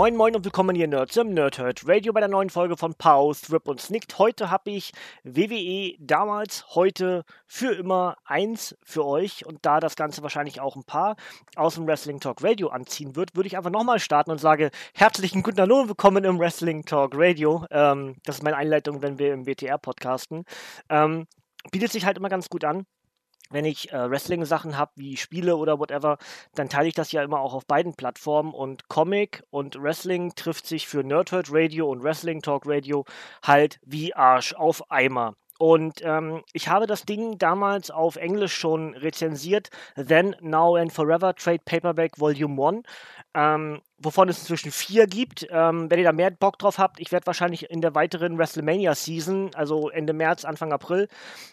[0.00, 3.44] Moin Moin und willkommen hier Nerds im Nerdhurt Radio bei der neuen Folge von Pause,
[3.44, 4.18] Thrip und Snicked.
[4.18, 4.92] Heute habe ich
[5.24, 10.84] WWE damals, heute, für immer eins für euch und da das Ganze wahrscheinlich auch ein
[10.84, 11.16] paar
[11.54, 15.42] aus dem Wrestling Talk Radio anziehen wird, würde ich einfach nochmal starten und sage herzlichen
[15.42, 17.66] guten Hallo und willkommen im Wrestling Talk Radio.
[17.70, 20.46] Ähm, das ist meine Einleitung, wenn wir im WTR podcasten.
[20.88, 21.26] Ähm,
[21.72, 22.86] bietet sich halt immer ganz gut an
[23.50, 26.18] wenn ich äh, Wrestling-Sachen habe, wie Spiele oder whatever,
[26.54, 30.66] dann teile ich das ja immer auch auf beiden Plattformen und Comic und Wrestling trifft
[30.66, 33.04] sich für Nerdhurt Radio und Wrestling Talk Radio
[33.42, 35.34] halt wie Arsch auf Eimer.
[35.60, 39.68] Und ähm, ich habe das Ding damals auf Englisch schon rezensiert.
[39.94, 42.82] Then, Now and Forever Trade Paperback Volume 1.
[43.34, 45.46] Ähm, wovon es inzwischen vier gibt.
[45.50, 48.94] Ähm, wenn ihr da mehr Bock drauf habt, ich werde wahrscheinlich in der weiteren WrestleMania
[48.94, 51.08] Season, also Ende März, Anfang April,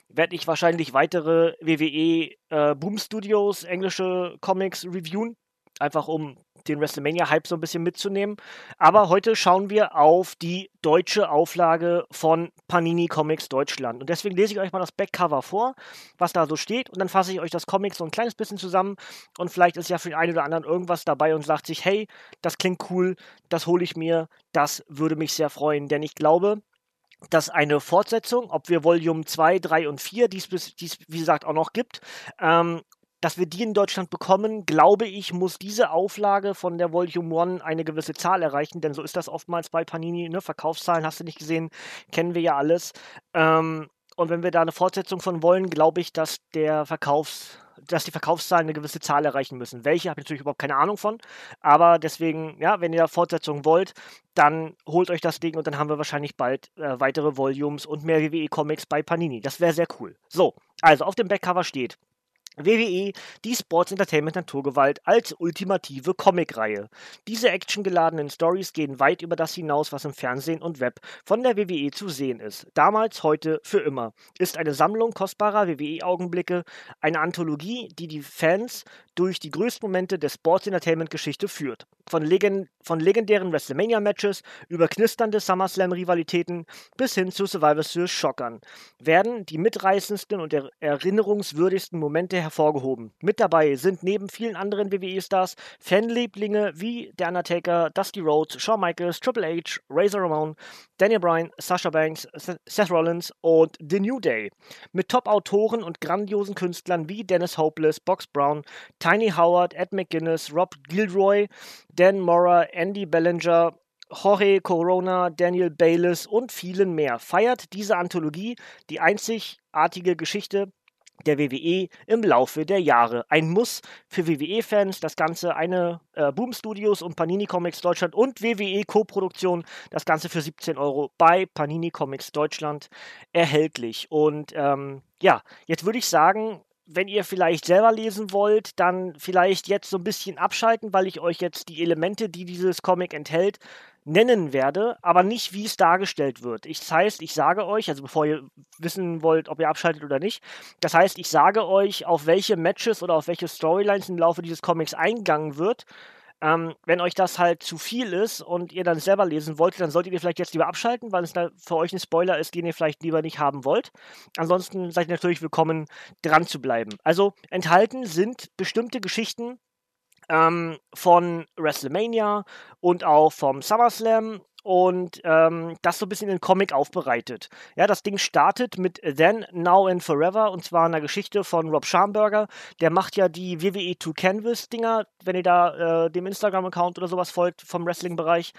[0.07, 5.35] werde ich wahrscheinlich weitere WWE äh, Boom Studios englische Comics reviewen.
[5.79, 6.37] Einfach um
[6.67, 8.37] den WrestleMania-Hype so ein bisschen mitzunehmen.
[8.77, 14.01] Aber heute schauen wir auf die deutsche Auflage von Panini Comics Deutschland.
[14.01, 15.75] Und deswegen lese ich euch mal das Backcover vor,
[16.17, 16.89] was da so steht.
[16.89, 18.95] Und dann fasse ich euch das Comic so ein kleines bisschen zusammen.
[19.37, 22.07] Und vielleicht ist ja für den einen oder anderen irgendwas dabei und sagt sich, hey,
[22.41, 23.15] das klingt cool,
[23.49, 25.87] das hole ich mir, das würde mich sehr freuen.
[25.87, 26.61] Denn ich glaube,
[27.29, 31.53] dass eine Fortsetzung, ob wir Volume 2, 3 und 4, die es wie gesagt auch
[31.53, 32.01] noch gibt,
[32.39, 32.81] ähm,
[33.21, 37.61] dass wir die in Deutschland bekommen, glaube ich, muss diese Auflage von der Volume 1
[37.61, 40.29] eine gewisse Zahl erreichen, denn so ist das oftmals bei Panini.
[40.29, 40.41] Ne?
[40.41, 41.69] Verkaufszahlen hast du nicht gesehen,
[42.11, 42.93] kennen wir ja alles.
[43.33, 48.03] Ähm, und wenn wir da eine Fortsetzung von wollen, glaube ich, dass der Verkaufs dass
[48.03, 49.85] die Verkaufszahlen eine gewisse Zahl erreichen müssen.
[49.85, 51.19] Welche habe ich natürlich überhaupt keine Ahnung von,
[51.61, 53.93] aber deswegen, ja, wenn ihr Fortsetzung wollt,
[54.33, 58.03] dann holt euch das Ding und dann haben wir wahrscheinlich bald äh, weitere Volumes und
[58.03, 59.41] mehr WWE Comics bei Panini.
[59.41, 60.15] Das wäre sehr cool.
[60.27, 61.97] So, also auf dem Backcover steht
[62.57, 63.13] WWE,
[63.45, 66.89] die Sports Entertainment Naturgewalt als ultimative Comicreihe.
[67.27, 71.55] Diese actiongeladenen Stories gehen weit über das hinaus, was im Fernsehen und Web von der
[71.55, 72.67] WWE zu sehen ist.
[72.73, 74.13] Damals, heute, für immer.
[74.39, 76.63] Ist eine Sammlung kostbarer WWE-Augenblicke,
[76.99, 78.85] eine Anthologie, die die Fans
[79.15, 81.85] durch die größten Momente der Sports Entertainment Geschichte führt.
[82.09, 88.61] Von, Legend von legendären WrestleMania-Matches über knisternde SummerSlam-Rivalitäten bis hin zu Survivor Series Schockern
[88.99, 93.11] werden die mitreißendsten und er erinnerungswürdigsten Momente hervorgehoben.
[93.21, 99.19] Mit dabei sind neben vielen anderen WWE-Stars Fanlieblinge wie der Undertaker, Dusty Rhodes, Shawn Michaels,
[99.19, 100.55] Triple H, Razor Ramon,
[100.97, 104.49] Daniel Bryan, Sasha Banks, Seth Rollins und The New Day.
[104.93, 108.63] Mit Top-Autoren und grandiosen Künstlern wie Dennis Hopeless, Box Brown,
[108.97, 111.47] Tiny Howard, Ed McGuinness, Rob Gilroy,
[111.93, 113.73] Dan Mora, Andy Bellinger,
[114.09, 118.55] Jorge Corona, Daniel Bayliss und vielen mehr feiert diese Anthologie
[118.89, 120.71] die einzigartige Geschichte
[121.25, 123.25] der WWE im Laufe der Jahre.
[123.29, 128.41] Ein Muss für WWE-Fans, das Ganze eine äh, Boom Studios und Panini Comics Deutschland und
[128.41, 132.89] WWE Co-Produktion, das Ganze für 17 Euro bei Panini Comics Deutschland
[133.33, 134.07] erhältlich.
[134.09, 139.67] Und ähm, ja, jetzt würde ich sagen, wenn ihr vielleicht selber lesen wollt, dann vielleicht
[139.67, 143.59] jetzt so ein bisschen abschalten, weil ich euch jetzt die Elemente, die dieses Comic enthält,
[144.07, 146.65] nennen werde, aber nicht, wie es dargestellt wird.
[146.65, 148.41] Ich, das heißt, ich sage euch, also bevor ihr
[148.79, 150.41] wissen wollt, ob ihr abschaltet oder nicht,
[150.79, 154.61] das heißt, ich sage euch, auf welche Matches oder auf welche Storylines im Laufe dieses
[154.61, 155.85] Comics eingegangen wird.
[156.39, 159.89] Ähm, wenn euch das halt zu viel ist und ihr dann selber lesen wollt, dann
[159.89, 162.75] solltet ihr vielleicht jetzt lieber abschalten, weil es für euch ein Spoiler ist, den ihr
[162.75, 163.91] vielleicht lieber nicht haben wollt.
[164.37, 165.87] Ansonsten seid ihr natürlich willkommen,
[166.21, 166.91] dran zu bleiben.
[167.03, 169.57] Also enthalten sind bestimmte Geschichten
[170.29, 172.43] ähm, von WrestleMania
[172.79, 177.47] und auch vom SummerSlam und ähm, das so ein bisschen in den Comic aufbereitet.
[177.77, 181.85] Ja, das Ding startet mit Then, Now and Forever und zwar einer Geschichte von Rob
[181.85, 182.47] Schamberger.
[182.81, 187.07] Der macht ja die WWE 2 Canvas Dinger, wenn ihr da äh, dem Instagram-Account oder
[187.07, 188.51] sowas folgt vom Wrestling-Bereich.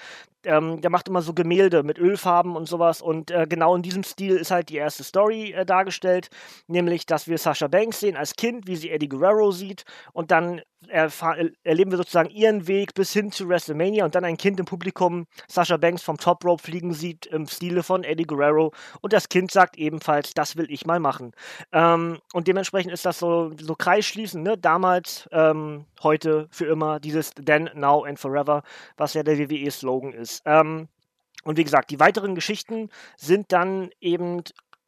[0.44, 4.02] Ähm, der macht immer so Gemälde mit Ölfarben und sowas und äh, genau in diesem
[4.02, 6.30] Stil ist halt die erste Story äh, dargestellt,
[6.68, 10.62] nämlich, dass wir Sasha Banks sehen als Kind, wie sie Eddie Guerrero sieht und dann
[10.88, 15.26] erleben wir sozusagen ihren Weg bis hin zu WrestleMania und dann ein Kind im Publikum
[15.48, 19.50] Sasha Banks vom Top Rope fliegen sieht im Stile von Eddie Guerrero und das Kind
[19.50, 21.32] sagt ebenfalls, das will ich mal machen.
[21.72, 24.56] Ähm, und dementsprechend ist das so, so kreisschließend, ne?
[24.56, 28.62] Damals, ähm, heute, für immer, dieses Then, Now and Forever,
[28.96, 30.42] was ja der WWE-Slogan ist.
[30.44, 30.88] Ähm,
[31.44, 34.42] und wie gesagt, die weiteren Geschichten sind dann eben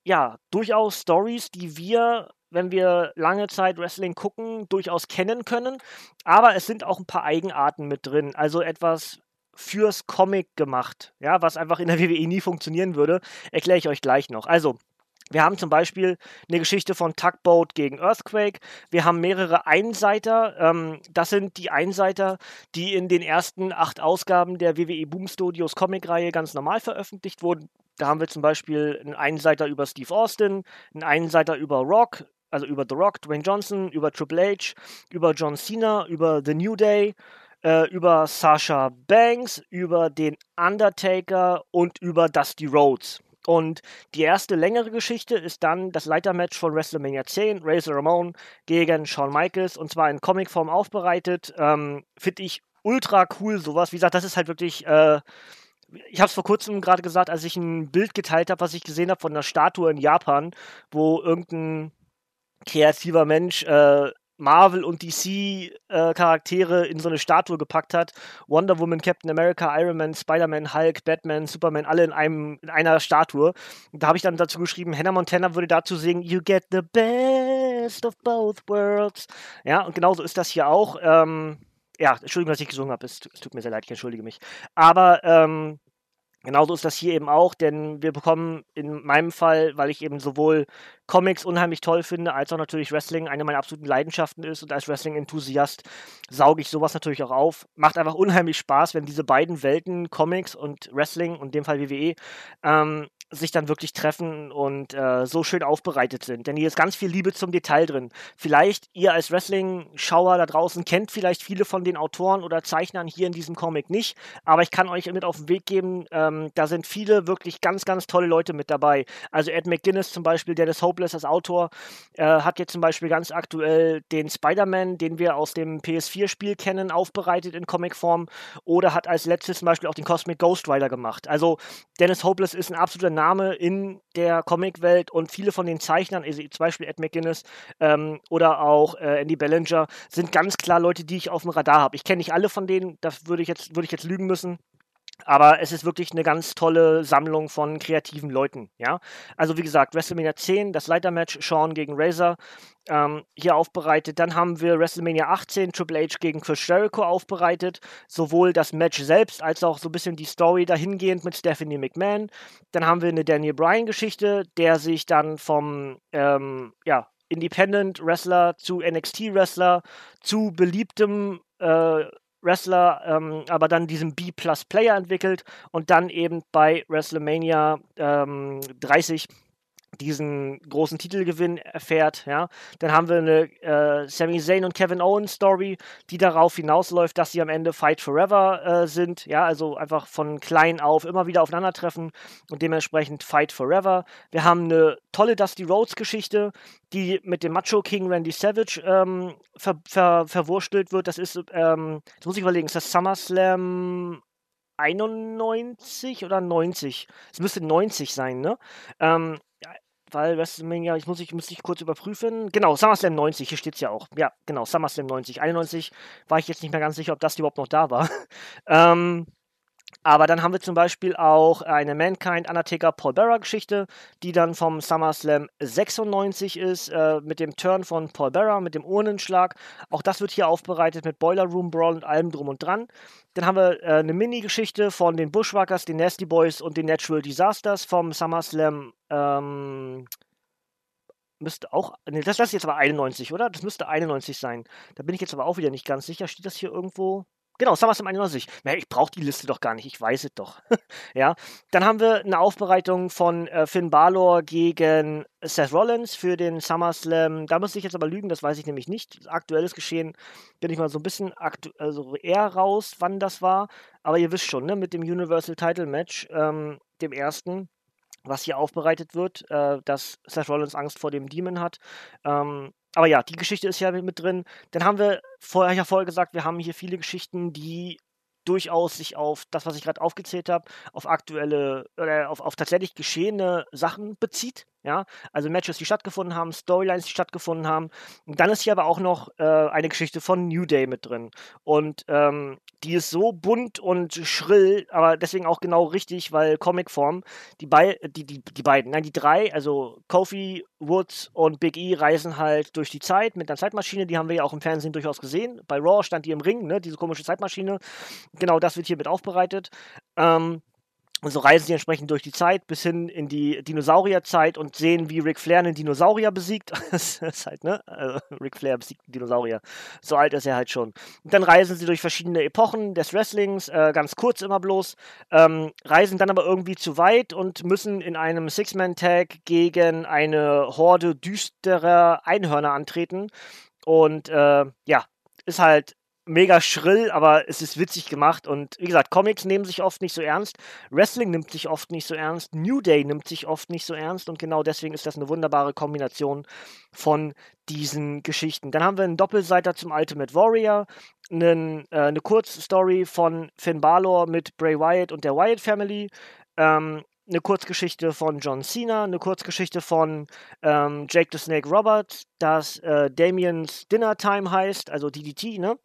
[0.05, 5.79] ja, durchaus Stories, die wir wenn wir lange Zeit Wrestling gucken, durchaus kennen können.
[6.25, 8.35] Aber es sind auch ein paar Eigenarten mit drin.
[8.35, 9.21] Also etwas
[9.55, 13.21] fürs Comic gemacht, ja, was einfach in der WWE nie funktionieren würde,
[13.53, 14.47] erkläre ich euch gleich noch.
[14.47, 14.77] Also,
[15.33, 16.17] wir haben zum Beispiel
[16.49, 18.59] eine Geschichte von Tugboat gegen Earthquake.
[18.91, 20.57] Wir haben mehrere Einseiter.
[20.59, 22.39] Ähm, das sind die Einseiter,
[22.75, 27.69] die in den ersten acht Ausgaben der WWE Boom Studios Comic-Reihe ganz normal veröffentlicht wurden.
[27.97, 30.65] Da haben wir zum Beispiel einen Einseiter über Steve Austin,
[30.95, 34.75] einen Einseiter über Rock, also über The Rock, Dwayne Johnson, über Triple H,
[35.11, 37.15] über John Cena, über The New Day,
[37.63, 43.21] äh, über Sasha Banks, über den Undertaker und über Dusty Rhodes.
[43.47, 43.81] Und
[44.15, 48.35] die erste längere Geschichte ist dann das Leitermatch von WrestleMania 10, Razor Ramon
[48.67, 51.55] gegen Shawn Michaels und zwar in Comicform aufbereitet.
[51.57, 53.93] Ähm, Finde ich ultra cool, sowas.
[53.93, 54.87] Wie gesagt, das ist halt wirklich.
[54.87, 55.21] Äh,
[56.11, 58.85] ich habe es vor kurzem gerade gesagt, als ich ein Bild geteilt habe, was ich
[58.85, 60.53] gesehen habe von einer Statue in Japan,
[60.93, 61.91] wo irgendein
[62.67, 64.11] kreativer Mensch äh,
[64.41, 65.27] Marvel und DC
[65.89, 68.13] äh, Charaktere in so eine Statue gepackt hat.
[68.49, 72.99] Wonder Woman, Captain America, Iron Man, Spider-Man, Hulk, Batman, Superman, alle in einem in einer
[72.99, 73.53] Statue.
[73.93, 76.81] Und da habe ich dann dazu geschrieben, Hannah Montana würde dazu singen, You get the
[76.83, 79.27] best of both worlds.
[79.65, 80.97] Ja, und genauso ist das hier auch.
[81.03, 81.59] Ähm,
[81.99, 83.05] ja, Entschuldigung, dass ich gesungen habe.
[83.05, 84.39] Es, es, tut mir sehr leid, ich entschuldige mich.
[84.75, 85.79] Aber ähm,
[86.43, 90.21] Genauso ist das hier eben auch, denn wir bekommen in meinem Fall, weil ich eben
[90.21, 90.65] sowohl
[91.07, 94.89] Comics unheimlich toll finde, als auch natürlich Wrestling eine meiner absoluten Leidenschaften ist und als
[94.89, 95.83] Wrestling-Enthusiast
[96.31, 97.67] sauge ich sowas natürlich auch auf.
[97.77, 101.79] Macht einfach unheimlich Spaß, wenn diese beiden Welten, Comics und Wrestling, und in dem Fall
[101.79, 102.15] WWE,
[102.63, 106.47] ähm, sich dann wirklich treffen und äh, so schön aufbereitet sind.
[106.47, 108.11] Denn hier ist ganz viel Liebe zum Detail drin.
[108.37, 113.27] Vielleicht ihr als Wrestling-Schauer da draußen kennt vielleicht viele von den Autoren oder Zeichnern hier
[113.27, 116.67] in diesem Comic nicht, aber ich kann euch mit auf den Weg geben, ähm, da
[116.67, 119.05] sind viele wirklich ganz, ganz tolle Leute mit dabei.
[119.31, 121.71] Also Ed McGuinness zum Beispiel, Dennis Hopeless als Autor,
[122.15, 126.91] äh, hat jetzt zum Beispiel ganz aktuell den Spider-Man, den wir aus dem PS4-Spiel kennen,
[126.91, 128.29] aufbereitet in Comicform
[128.65, 131.29] oder hat als letztes zum Beispiel auch den Cosmic Ghost Rider gemacht.
[131.29, 131.59] Also
[131.99, 136.41] Dennis Hopeless ist ein absoluter Name in der Comicwelt und viele von den Zeichnern, also
[136.41, 137.43] zum Beispiel Ed McGuinness
[137.79, 141.81] ähm, oder auch äh, Andy Bellinger, sind ganz klar Leute, die ich auf dem Radar
[141.81, 141.97] habe.
[141.97, 144.59] Ich kenne nicht alle von denen, das würde ich jetzt, würde ich jetzt lügen müssen.
[145.27, 149.01] Aber es ist wirklich eine ganz tolle Sammlung von kreativen Leuten, ja.
[149.37, 152.37] Also wie gesagt, WrestleMania 10, das Leitermatch, Sean gegen Razor,
[152.89, 154.19] ähm, hier aufbereitet.
[154.19, 157.81] Dann haben wir WrestleMania 18, Triple H gegen Chris Jericho aufbereitet.
[158.09, 162.31] Sowohl das Match selbst als auch so ein bisschen die Story dahingehend mit Stephanie McMahon.
[162.73, 168.81] Dann haben wir eine Daniel Bryan-Geschichte, der sich dann vom, ähm, ja, Independent Wrestler zu
[168.81, 169.83] NXT Wrestler
[170.21, 172.05] zu beliebtem äh,
[172.43, 179.27] Wrestler, ähm, aber dann diesen B-Plus-Player entwickelt und dann eben bei WrestleMania ähm, 30
[179.99, 182.49] diesen großen Titelgewinn erfährt, ja,
[182.79, 185.79] dann haben wir eine äh, Sami Zayn und Kevin Owens Story,
[186.11, 190.41] die darauf hinausläuft, dass sie am Ende Fight Forever äh, sind, ja, also einfach von
[190.41, 192.13] klein auf immer wieder aufeinandertreffen
[192.51, 194.05] und dementsprechend Fight Forever.
[194.31, 196.53] Wir haben eine tolle Dusty Rhodes Geschichte,
[196.93, 201.09] die mit dem Macho King Randy Savage ähm, ver ver verwurstelt wird.
[201.09, 204.23] Das ist, ähm, das muss ich überlegen, ist das SummerSlam
[204.81, 207.07] 91 oder 90?
[207.33, 208.59] Es müsste 90 sein, ne?
[208.99, 209.39] Ähm,
[210.13, 212.51] weil WrestleMania, ich muss ich, muss ich kurz überprüfen.
[212.51, 214.09] Genau, SummerSlam 90, hier steht es ja auch.
[214.17, 215.41] Ja, genau, SummerSlam 90.
[215.41, 215.93] 91
[216.29, 218.09] war ich jetzt nicht mehr ganz sicher, ob das überhaupt noch da war.
[218.67, 219.27] ähm,
[220.03, 223.87] aber dann haben wir zum Beispiel auch eine Mankind Undertaker Paul Bearer Geschichte,
[224.23, 228.85] die dann vom SummerSlam 96 ist, äh, mit dem Turn von Paul Bearer, mit dem
[228.85, 229.57] Urnenschlag.
[229.91, 232.89] Auch das wird hier aufbereitet mit Boiler Room Brawl und allem drum und dran.
[233.35, 237.21] Dann haben wir äh, eine Mini-Geschichte von den Bushwhackers, den Nasty Boys und den Natural
[237.21, 238.93] Disasters vom SummerSlam.
[239.11, 240.07] Ähm,
[241.41, 241.95] müsste auch.
[242.09, 243.51] Ne, das, das ist jetzt aber 91, oder?
[243.51, 244.65] Das müsste 91 sein.
[244.95, 246.29] Da bin ich jetzt aber auch wieder nicht ganz sicher.
[246.29, 247.27] Steht das hier irgendwo?
[247.61, 248.47] Genau, SummerSlam 91.
[248.79, 250.63] Ich brauche die Liste doch gar nicht, ich weiß es doch.
[251.15, 251.35] ja.
[251.71, 257.47] Dann haben wir eine Aufbereitung von äh, Finn Balor gegen Seth Rollins für den SummerSlam.
[257.47, 259.29] Da muss ich jetzt aber lügen, das weiß ich nämlich nicht.
[259.29, 260.15] Aktuelles Geschehen
[260.61, 263.69] bin ich mal so ein bisschen also eher raus, wann das war.
[264.03, 267.69] Aber ihr wisst schon, ne, mit dem Universal Title Match, ähm, dem ersten
[268.25, 271.79] was hier aufbereitet wird, äh, dass Seth Rollins Angst vor dem Demon hat.
[272.25, 274.45] Ähm, aber ja, die Geschichte ist ja mit drin.
[274.73, 277.99] Dann haben wir vorher ja vorher gesagt, wir haben hier viele Geschichten, die
[278.45, 282.95] durchaus sich auf das, was ich gerade aufgezählt habe, auf aktuelle oder auf, auf tatsächlich
[282.95, 284.67] geschehene Sachen bezieht.
[284.83, 287.91] Ja, also Matches, die stattgefunden haben, Storylines, die stattgefunden haben.
[288.25, 291.31] Und dann ist hier aber auch noch äh, eine Geschichte von New Day mit drin.
[291.65, 297.23] Und ähm, die ist so bunt und schrill, aber deswegen auch genau richtig, weil Comicform,
[297.61, 301.95] die, Be die, die, die beiden, nein, die drei, also Kofi, Woods und Big E
[301.95, 304.93] reisen halt durch die Zeit mit einer Zeitmaschine, die haben wir ja auch im Fernsehen
[304.93, 305.61] durchaus gesehen.
[305.69, 307.79] Bei Raw stand die im Ring, ne, diese komische Zeitmaschine.
[308.39, 309.69] Genau das wird hier mit aufbereitet.
[310.17, 310.63] Ähm,
[311.23, 315.19] so reisen sie entsprechend durch die Zeit bis hin in die Dinosaurierzeit und sehen, wie
[315.19, 316.73] Ric Flair einen Dinosaurier besiegt.
[316.91, 317.87] das ist halt, ne?
[317.87, 319.61] Also, Ric Flair besiegt einen Dinosaurier.
[320.01, 320.95] So alt ist er halt schon.
[321.23, 324.97] Und dann reisen sie durch verschiedene Epochen des Wrestlings, äh, ganz kurz immer bloß,
[325.31, 331.15] ähm, reisen dann aber irgendwie zu weit und müssen in einem Six-Man-Tag gegen eine Horde
[331.15, 333.29] düsterer Einhörner antreten.
[333.85, 335.05] Und äh, ja,
[335.47, 335.97] ist halt
[336.31, 338.47] mega schrill, aber es ist witzig gemacht.
[338.47, 340.57] Und wie gesagt, Comics nehmen sich oft nicht so ernst.
[340.91, 342.55] Wrestling nimmt sich oft nicht so ernst.
[342.55, 344.29] New Day nimmt sich oft nicht so ernst.
[344.29, 346.47] Und genau deswegen ist das eine wunderbare Kombination
[346.93, 347.35] von
[347.69, 348.71] diesen Geschichten.
[348.71, 350.87] Dann haben wir einen Doppelseiter zum Ultimate Warrior,
[351.31, 356.09] einen, äh, eine Kurzstory von Finn Balor mit Bray Wyatt und der Wyatt Family.
[356.57, 360.27] Ähm, eine Kurzgeschichte von John Cena, eine Kurzgeschichte von
[360.63, 365.79] ähm, Jake the Snake Roberts, das äh, Damien's Dinner Time heißt, also DDT, ne?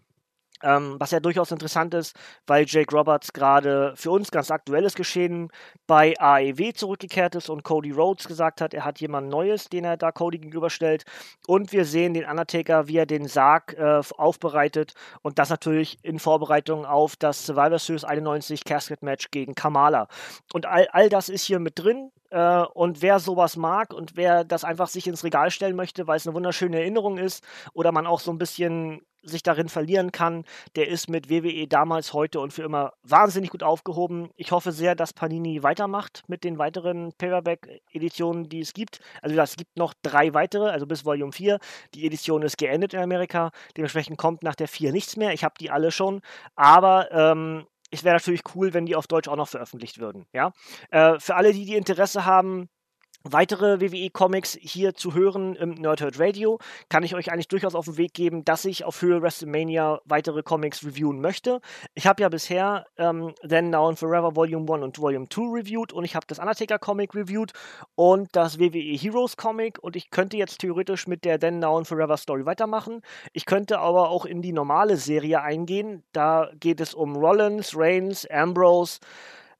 [0.63, 2.15] Ähm, was ja durchaus interessant ist,
[2.47, 5.49] weil Jake Roberts gerade für uns ganz aktuelles Geschehen
[5.85, 9.97] bei AEW zurückgekehrt ist und Cody Rhodes gesagt hat, er hat jemand Neues, den er
[9.97, 11.03] da Cody gegenüberstellt.
[11.45, 16.19] Und wir sehen den Undertaker, wie er den Sarg äh, aufbereitet und das natürlich in
[16.19, 20.07] Vorbereitung auf das Survivor Series 91 Casket Match gegen Kamala.
[20.53, 22.11] Und all, all das ist hier mit drin.
[22.29, 26.17] Äh, und wer sowas mag und wer das einfach sich ins Regal stellen möchte, weil
[26.17, 27.43] es eine wunderschöne Erinnerung ist
[27.73, 32.13] oder man auch so ein bisschen sich darin verlieren kann, der ist mit WWE damals,
[32.13, 34.29] heute und für immer wahnsinnig gut aufgehoben.
[34.35, 38.99] Ich hoffe sehr, dass Panini weitermacht mit den weiteren Paperback-Editionen, die es gibt.
[39.21, 41.59] Also es gibt noch drei weitere, also bis Volume 4.
[41.93, 43.51] Die Edition ist geendet in Amerika.
[43.75, 45.33] Dementsprechend kommt nach der 4 nichts mehr.
[45.33, 46.21] Ich habe die alle schon.
[46.55, 50.25] Aber ähm, es wäre natürlich cool, wenn die auf Deutsch auch noch veröffentlicht würden.
[50.33, 50.51] Ja?
[50.91, 52.69] Äh, für alle, die, die Interesse haben,
[53.25, 57.97] weitere WWE-Comics hier zu hören im Nerdhurt Radio, kann ich euch eigentlich durchaus auf den
[57.97, 61.59] Weg geben, dass ich auf Höhe WrestleMania weitere Comics reviewen möchte.
[61.95, 65.91] Ich habe ja bisher ähm, Then, Now and Forever Volume 1 und Volume 2 reviewed
[65.91, 67.51] und ich habe das Undertaker Comic reviewed
[67.95, 71.87] und das WWE Heroes Comic und ich könnte jetzt theoretisch mit der Then, Now and
[71.87, 73.01] Forever Story weitermachen.
[73.33, 76.03] Ich könnte aber auch in die normale Serie eingehen.
[76.13, 78.99] Da geht es um Rollins, Reigns, Ambrose,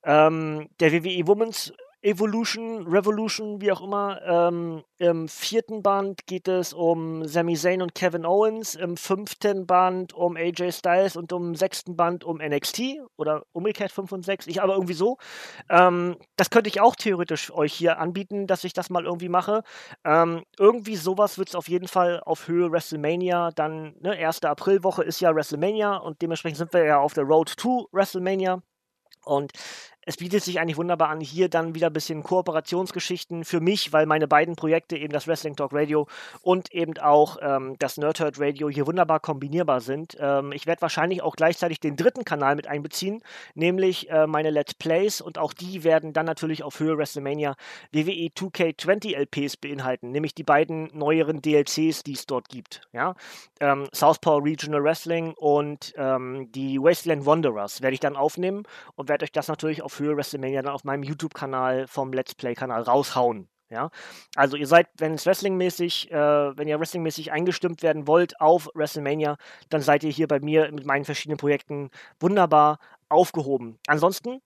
[0.04, 1.74] ähm, der WWE Women's
[2.06, 4.22] Evolution, Revolution, wie auch immer.
[4.22, 10.14] Ähm, Im vierten Band geht es um Sami Zayn und Kevin Owens, im fünften Band
[10.14, 14.62] um AJ Styles und im sechsten Band um NXT oder umgekehrt 5 und 6, ich
[14.62, 15.18] aber irgendwie so.
[15.68, 19.64] Ähm, das könnte ich auch theoretisch euch hier anbieten, dass ich das mal irgendwie mache.
[20.04, 25.04] Ähm, irgendwie sowas wird es auf jeden Fall auf Höhe WrestleMania, dann, ne, erste Aprilwoche
[25.04, 28.62] ist ja WrestleMania und dementsprechend sind wir ja auf der Road to WrestleMania.
[29.26, 29.52] Und
[30.06, 34.06] es bietet sich eigentlich wunderbar an, hier dann wieder ein bisschen Kooperationsgeschichten für mich, weil
[34.06, 36.08] meine beiden Projekte, eben das Wrestling Talk Radio
[36.42, 40.16] und eben auch ähm, das Nerdhurt Radio, hier wunderbar kombinierbar sind.
[40.20, 43.24] Ähm, ich werde wahrscheinlich auch gleichzeitig den dritten Kanal mit einbeziehen,
[43.56, 47.56] nämlich äh, meine Let's Plays und auch die werden dann natürlich auf Höhe WrestleMania
[47.92, 52.82] WWE 2K20 LPs beinhalten, nämlich die beiden neueren DLCs, die es dort gibt.
[52.94, 53.16] Ja?
[53.60, 58.64] Ähm, Southpaw Regional Wrestling und ähm, die Wasteland Wanderers werde ich dann aufnehmen
[58.96, 62.84] und werde euch das natürlich auf für WrestleMania dann auf meinem YouTube-Kanal vom Let's Play-Kanal
[62.84, 63.48] raushauen.
[63.70, 63.90] Ja,
[64.36, 69.38] also ihr seid, wenn es Wrestling-mäßig, äh, wenn ihr Wrestling-mäßig eingestimmt werden wollt auf WrestleMania,
[69.70, 72.78] dann seid ihr hier bei mir mit meinen verschiedenen Projekten wunderbar
[73.10, 73.80] aufgehoben.
[73.88, 74.42] Ansonsten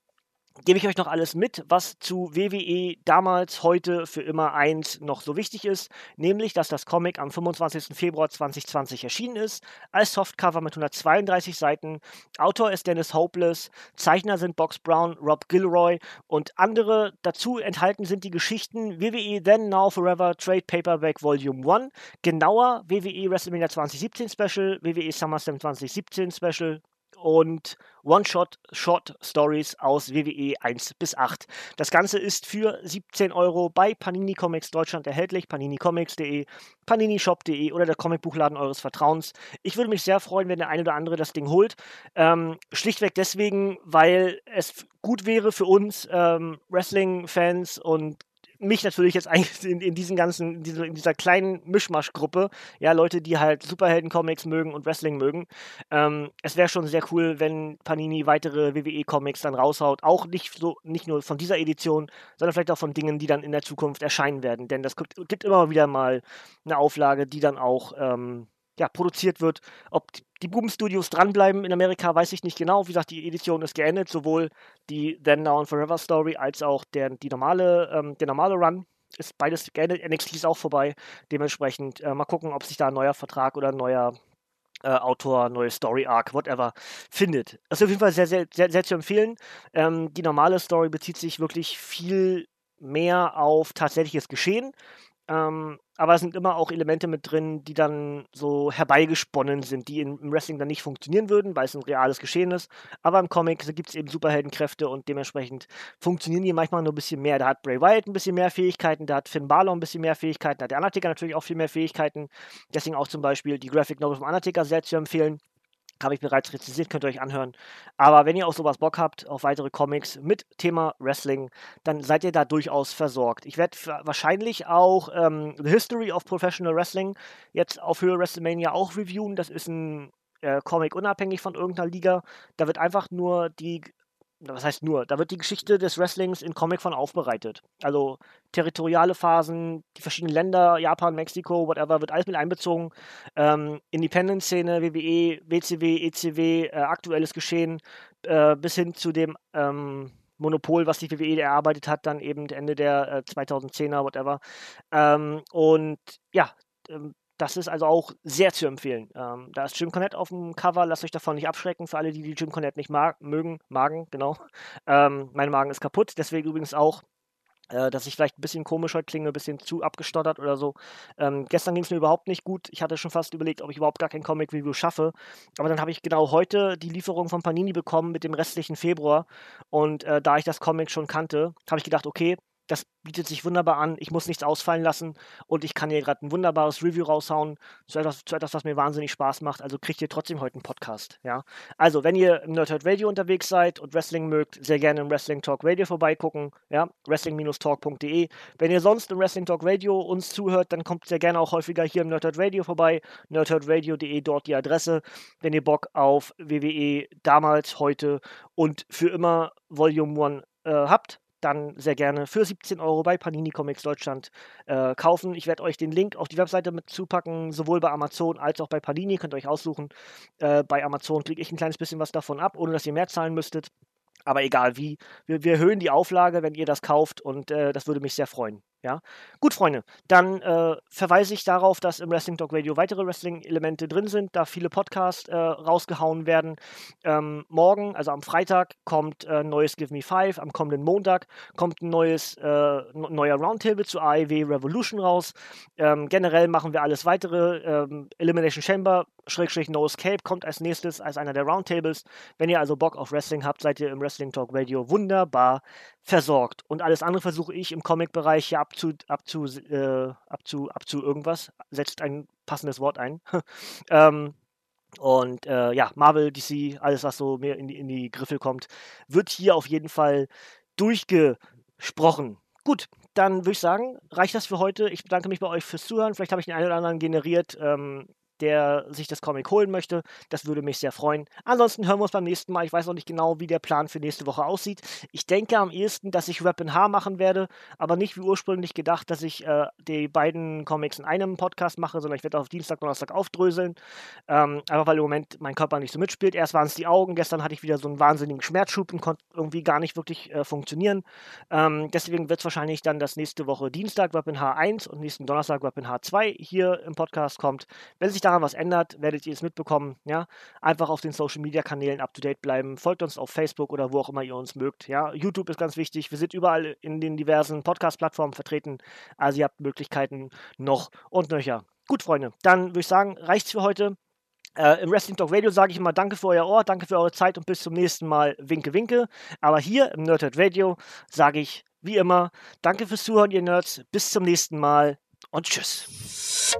[0.65, 5.21] gebe ich euch noch alles mit, was zu WWE damals, heute, für immer eins noch
[5.21, 7.95] so wichtig ist, nämlich, dass das Comic am 25.
[7.95, 11.99] Februar 2020 erschienen ist, als Softcover mit 132 Seiten.
[12.37, 17.13] Autor ist Dennis Hopeless, Zeichner sind Box Brown, Rob Gilroy und andere.
[17.21, 23.29] Dazu enthalten sind die Geschichten WWE Then Now Forever Trade Paperback Volume 1, genauer WWE
[23.29, 26.81] WrestleMania 2017 Special, WWE SummerSlam 2017 Special,
[27.17, 31.45] und One-Shot-Short-Stories aus WWE 1 bis 8.
[31.77, 36.45] Das Ganze ist für 17 Euro bei Panini Comics Deutschland erhältlich, paninicomics.de,
[36.85, 39.33] paninishop.de oder der Comicbuchladen eures Vertrauens.
[39.63, 41.75] Ich würde mich sehr freuen, wenn der eine oder andere das Ding holt.
[42.15, 48.17] Ähm, schlichtweg deswegen, weil es gut wäre für uns ähm, Wrestling-Fans und
[48.59, 52.49] mich natürlich jetzt eigentlich in, in diesen ganzen, in dieser, in dieser kleinen Mischmaschgruppe,
[52.79, 55.47] ja, Leute, die halt Superhelden-Comics mögen und Wrestling mögen.
[55.89, 60.03] Ähm, es wäre schon sehr cool, wenn Panini weitere WWE-Comics dann raushaut.
[60.03, 63.43] Auch nicht so, nicht nur von dieser Edition, sondern vielleicht auch von Dingen, die dann
[63.43, 64.67] in der Zukunft erscheinen werden.
[64.67, 66.21] Denn das gibt, gibt immer wieder mal
[66.65, 68.47] eine Auflage, die dann auch ähm,
[68.79, 69.59] ja, produziert wird.
[69.91, 72.87] Ob die Buben-Studios dranbleiben in Amerika, weiß ich nicht genau.
[72.87, 74.49] Wie gesagt, die Edition ist geendet, sowohl
[74.89, 78.85] die Then Now and Forever Story als auch der, die normale, ähm, der normale Run
[79.17, 80.07] ist beides geendet.
[80.07, 80.95] NXT ist auch vorbei.
[81.31, 84.13] Dementsprechend äh, mal gucken, ob sich da ein neuer Vertrag oder ein neuer
[84.83, 86.73] äh, Autor, neue Story Arc, whatever,
[87.09, 87.59] findet.
[87.69, 89.35] Das ist auf jeden Fall sehr, sehr, sehr, sehr zu empfehlen.
[89.73, 92.47] Ähm, die normale Story bezieht sich wirklich viel
[92.79, 94.71] mehr auf tatsächliches Geschehen.
[95.29, 99.99] Ähm, aber es sind immer auch Elemente mit drin, die dann so herbeigesponnen sind, die
[100.01, 102.71] im Wrestling dann nicht funktionieren würden, weil es ein reales Geschehen ist.
[103.03, 105.67] Aber im Comic gibt es eben Superheldenkräfte und dementsprechend
[105.99, 107.37] funktionieren die manchmal nur ein bisschen mehr.
[107.37, 110.15] Da hat Bray Wyatt ein bisschen mehr Fähigkeiten, da hat Finn Balor ein bisschen mehr
[110.15, 112.29] Fähigkeiten, da hat der Undertaker natürlich auch viel mehr Fähigkeiten.
[112.73, 115.39] Deswegen auch zum Beispiel die Graphic Novel vom Undertaker sehr zu empfehlen.
[116.01, 117.53] Habe ich bereits rezensiert, könnt ihr euch anhören.
[117.97, 121.49] Aber wenn ihr auf sowas Bock habt, auf weitere Comics mit Thema Wrestling,
[121.83, 123.45] dann seid ihr da durchaus versorgt.
[123.45, 127.17] Ich werde wahrscheinlich auch ähm, The History of Professional Wrestling
[127.51, 129.35] jetzt auf Höhe WrestleMania auch reviewen.
[129.35, 132.23] Das ist ein äh, Comic unabhängig von irgendeiner Liga.
[132.57, 133.81] Da wird einfach nur die
[134.41, 137.61] was heißt nur, da wird die Geschichte des Wrestlings in Comicform aufbereitet.
[137.83, 138.17] Also
[138.51, 142.91] territoriale Phasen, die verschiedenen Länder, Japan, Mexiko, whatever, wird alles mit einbezogen.
[143.35, 147.81] Ähm, Independent-Szene, WWE, WCW, ECW, äh, aktuelles Geschehen,
[148.23, 152.75] äh, bis hin zu dem ähm, Monopol, was die WWE erarbeitet hat, dann eben Ende
[152.75, 154.39] der äh, 2010er, whatever.
[154.91, 155.99] Ähm, und
[156.31, 156.51] ja,
[156.89, 159.09] ähm, das ist also auch sehr zu empfehlen.
[159.15, 162.11] Ähm, da ist Jim Cornette auf dem Cover, lasst euch davon nicht abschrecken, für alle,
[162.11, 164.35] die, die Jim Cornette nicht mag, mögen, Magen, genau.
[164.87, 167.03] Ähm, mein Magen ist kaputt, deswegen übrigens auch,
[167.69, 170.73] äh, dass ich vielleicht ein bisschen komisch heute klinge, ein bisschen zu abgestottert oder so.
[171.17, 172.67] Ähm, gestern ging es mir überhaupt nicht gut.
[172.71, 175.13] Ich hatte schon fast überlegt, ob ich überhaupt gar kein Comic-Review schaffe.
[175.57, 179.27] Aber dann habe ich genau heute die Lieferung von Panini bekommen mit dem restlichen Februar.
[179.69, 182.37] Und äh, da ich das Comic schon kannte, habe ich gedacht, okay,
[182.69, 183.95] das bietet sich wunderbar an.
[183.99, 185.15] Ich muss nichts ausfallen lassen
[185.47, 187.57] und ich kann hier gerade ein wunderbares Review raushauen
[187.87, 189.61] zu etwas, zu etwas, was mir wahnsinnig Spaß macht.
[189.61, 191.19] Also kriegt ihr trotzdem heute einen Podcast.
[191.23, 191.43] Ja?
[191.77, 195.41] Also, wenn ihr im Nerdhurt Radio unterwegs seid und Wrestling mögt, sehr gerne im Wrestling
[195.41, 196.51] Talk Radio vorbeigucken.
[196.69, 196.89] Ja?
[197.07, 198.29] Wrestling-talk.de.
[198.59, 201.83] Wenn ihr sonst im Wrestling Talk Radio uns zuhört, dann kommt sehr gerne auch häufiger
[201.83, 203.01] hier im Nerdhurt Radio vorbei.
[203.29, 205.01] Nerdhurtradio.de, dort die Adresse.
[205.39, 208.21] Wenn ihr Bock auf WWE damals, heute
[208.53, 213.51] und für immer Volume 1 äh, habt, dann sehr gerne für 17 Euro bei Panini
[213.51, 214.29] Comics Deutschland
[214.65, 215.33] äh, kaufen.
[215.35, 218.69] Ich werde euch den Link auf die Webseite mit zupacken, sowohl bei Amazon als auch
[218.69, 219.17] bei Panini.
[219.17, 219.89] Könnt ihr euch aussuchen.
[220.39, 223.07] Äh, bei Amazon kriege ich ein kleines bisschen was davon ab, ohne dass ihr mehr
[223.07, 223.67] zahlen müsstet.
[224.25, 227.87] Aber egal wie, wir, wir erhöhen die Auflage, wenn ihr das kauft und äh, das
[227.87, 228.61] würde mich sehr freuen.
[228.81, 229.01] Ja,
[229.41, 229.83] gut, Freunde.
[230.07, 234.45] Dann äh, verweise ich darauf, dass im Wrestling Talk Radio weitere Wrestling-Elemente drin sind, da
[234.45, 236.55] viele Podcasts äh, rausgehauen werden.
[237.03, 240.39] Ähm, morgen, also am Freitag, kommt äh, neues Give Me Five.
[240.39, 245.33] Am kommenden Montag kommt ein neues, äh, neuer Roundtable zu AEW Revolution raus.
[245.77, 247.57] Ähm, generell machen wir alles weitere.
[247.57, 252.05] Ähm, Elimination Chamber, Schrägstrich No Escape, kommt als nächstes als einer der Roundtables.
[252.37, 255.63] Wenn ihr also Bock auf Wrestling habt, seid ihr im Wrestling Talk Radio wunderbar
[256.09, 256.63] versorgt.
[256.67, 261.51] Und alles andere versuche ich im Comic-Bereich hier abzu, abzu, äh, abzu, abzu irgendwas.
[261.71, 263.21] Setzt ein passendes Wort ein.
[263.89, 264.33] ähm,
[264.97, 268.67] und äh, ja, Marvel, DC, alles, was so mehr in die, in die Griffel kommt,
[269.07, 270.27] wird hier auf jeden Fall
[270.75, 272.37] durchgesprochen.
[272.63, 274.89] Gut, dann würde ich sagen, reicht das für heute.
[274.89, 276.15] Ich bedanke mich bei euch fürs Zuhören.
[276.15, 277.57] Vielleicht habe ich den einen oder anderen generiert.
[277.61, 278.07] Ähm,
[278.41, 280.03] der sich das Comic holen möchte.
[280.29, 281.25] Das würde mich sehr freuen.
[281.45, 282.65] Ansonsten hören wir uns beim nächsten Mal.
[282.65, 284.81] Ich weiß noch nicht genau, wie der Plan für nächste Woche aussieht.
[285.11, 287.47] Ich denke am ehesten, dass ich Rap in H machen werde,
[287.77, 292.01] aber nicht wie ursprünglich gedacht, dass ich äh, die beiden Comics in einem Podcast mache,
[292.01, 293.75] sondern ich werde auf Dienstag, Donnerstag aufdröseln.
[294.27, 296.35] Ähm, einfach weil im Moment mein Körper nicht so mitspielt.
[296.35, 299.23] Erst waren es die Augen, gestern hatte ich wieder so einen wahnsinnigen Schmerzschub und konnte
[299.33, 301.03] irgendwie gar nicht wirklich äh, funktionieren.
[301.49, 305.25] Ähm, deswegen wird es wahrscheinlich dann das nächste Woche Dienstag Rap in H1 und nächsten
[305.25, 307.67] Donnerstag Rap in H2 hier im Podcast kommt.
[307.99, 309.95] Wenn sich da daran was ändert, werdet ihr es mitbekommen.
[310.05, 310.27] Ja?
[310.61, 312.77] Einfach auf den Social Media Kanälen up to date bleiben.
[312.77, 314.87] Folgt uns auf Facebook oder wo auch immer ihr uns mögt.
[314.87, 315.13] Ja?
[315.13, 316.11] YouTube ist ganz wichtig.
[316.11, 318.77] Wir sind überall in den diversen Podcast-Plattformen vertreten.
[319.17, 321.65] Also ihr habt Möglichkeiten noch und nöcher.
[321.87, 323.97] Gut, Freunde, dann würde ich sagen, reicht's für heute.
[324.55, 327.11] Äh, Im Wrestling Talk Radio sage ich immer Danke für euer Ohr, danke für eure
[327.11, 328.35] Zeit und bis zum nächsten Mal.
[328.39, 329.07] Winke, winke.
[329.41, 330.77] Aber hier im Nerdhead Radio
[331.09, 333.81] sage ich wie immer Danke fürs Zuhören, ihr Nerds.
[333.91, 334.99] Bis zum nächsten Mal
[335.31, 336.55] und tschüss.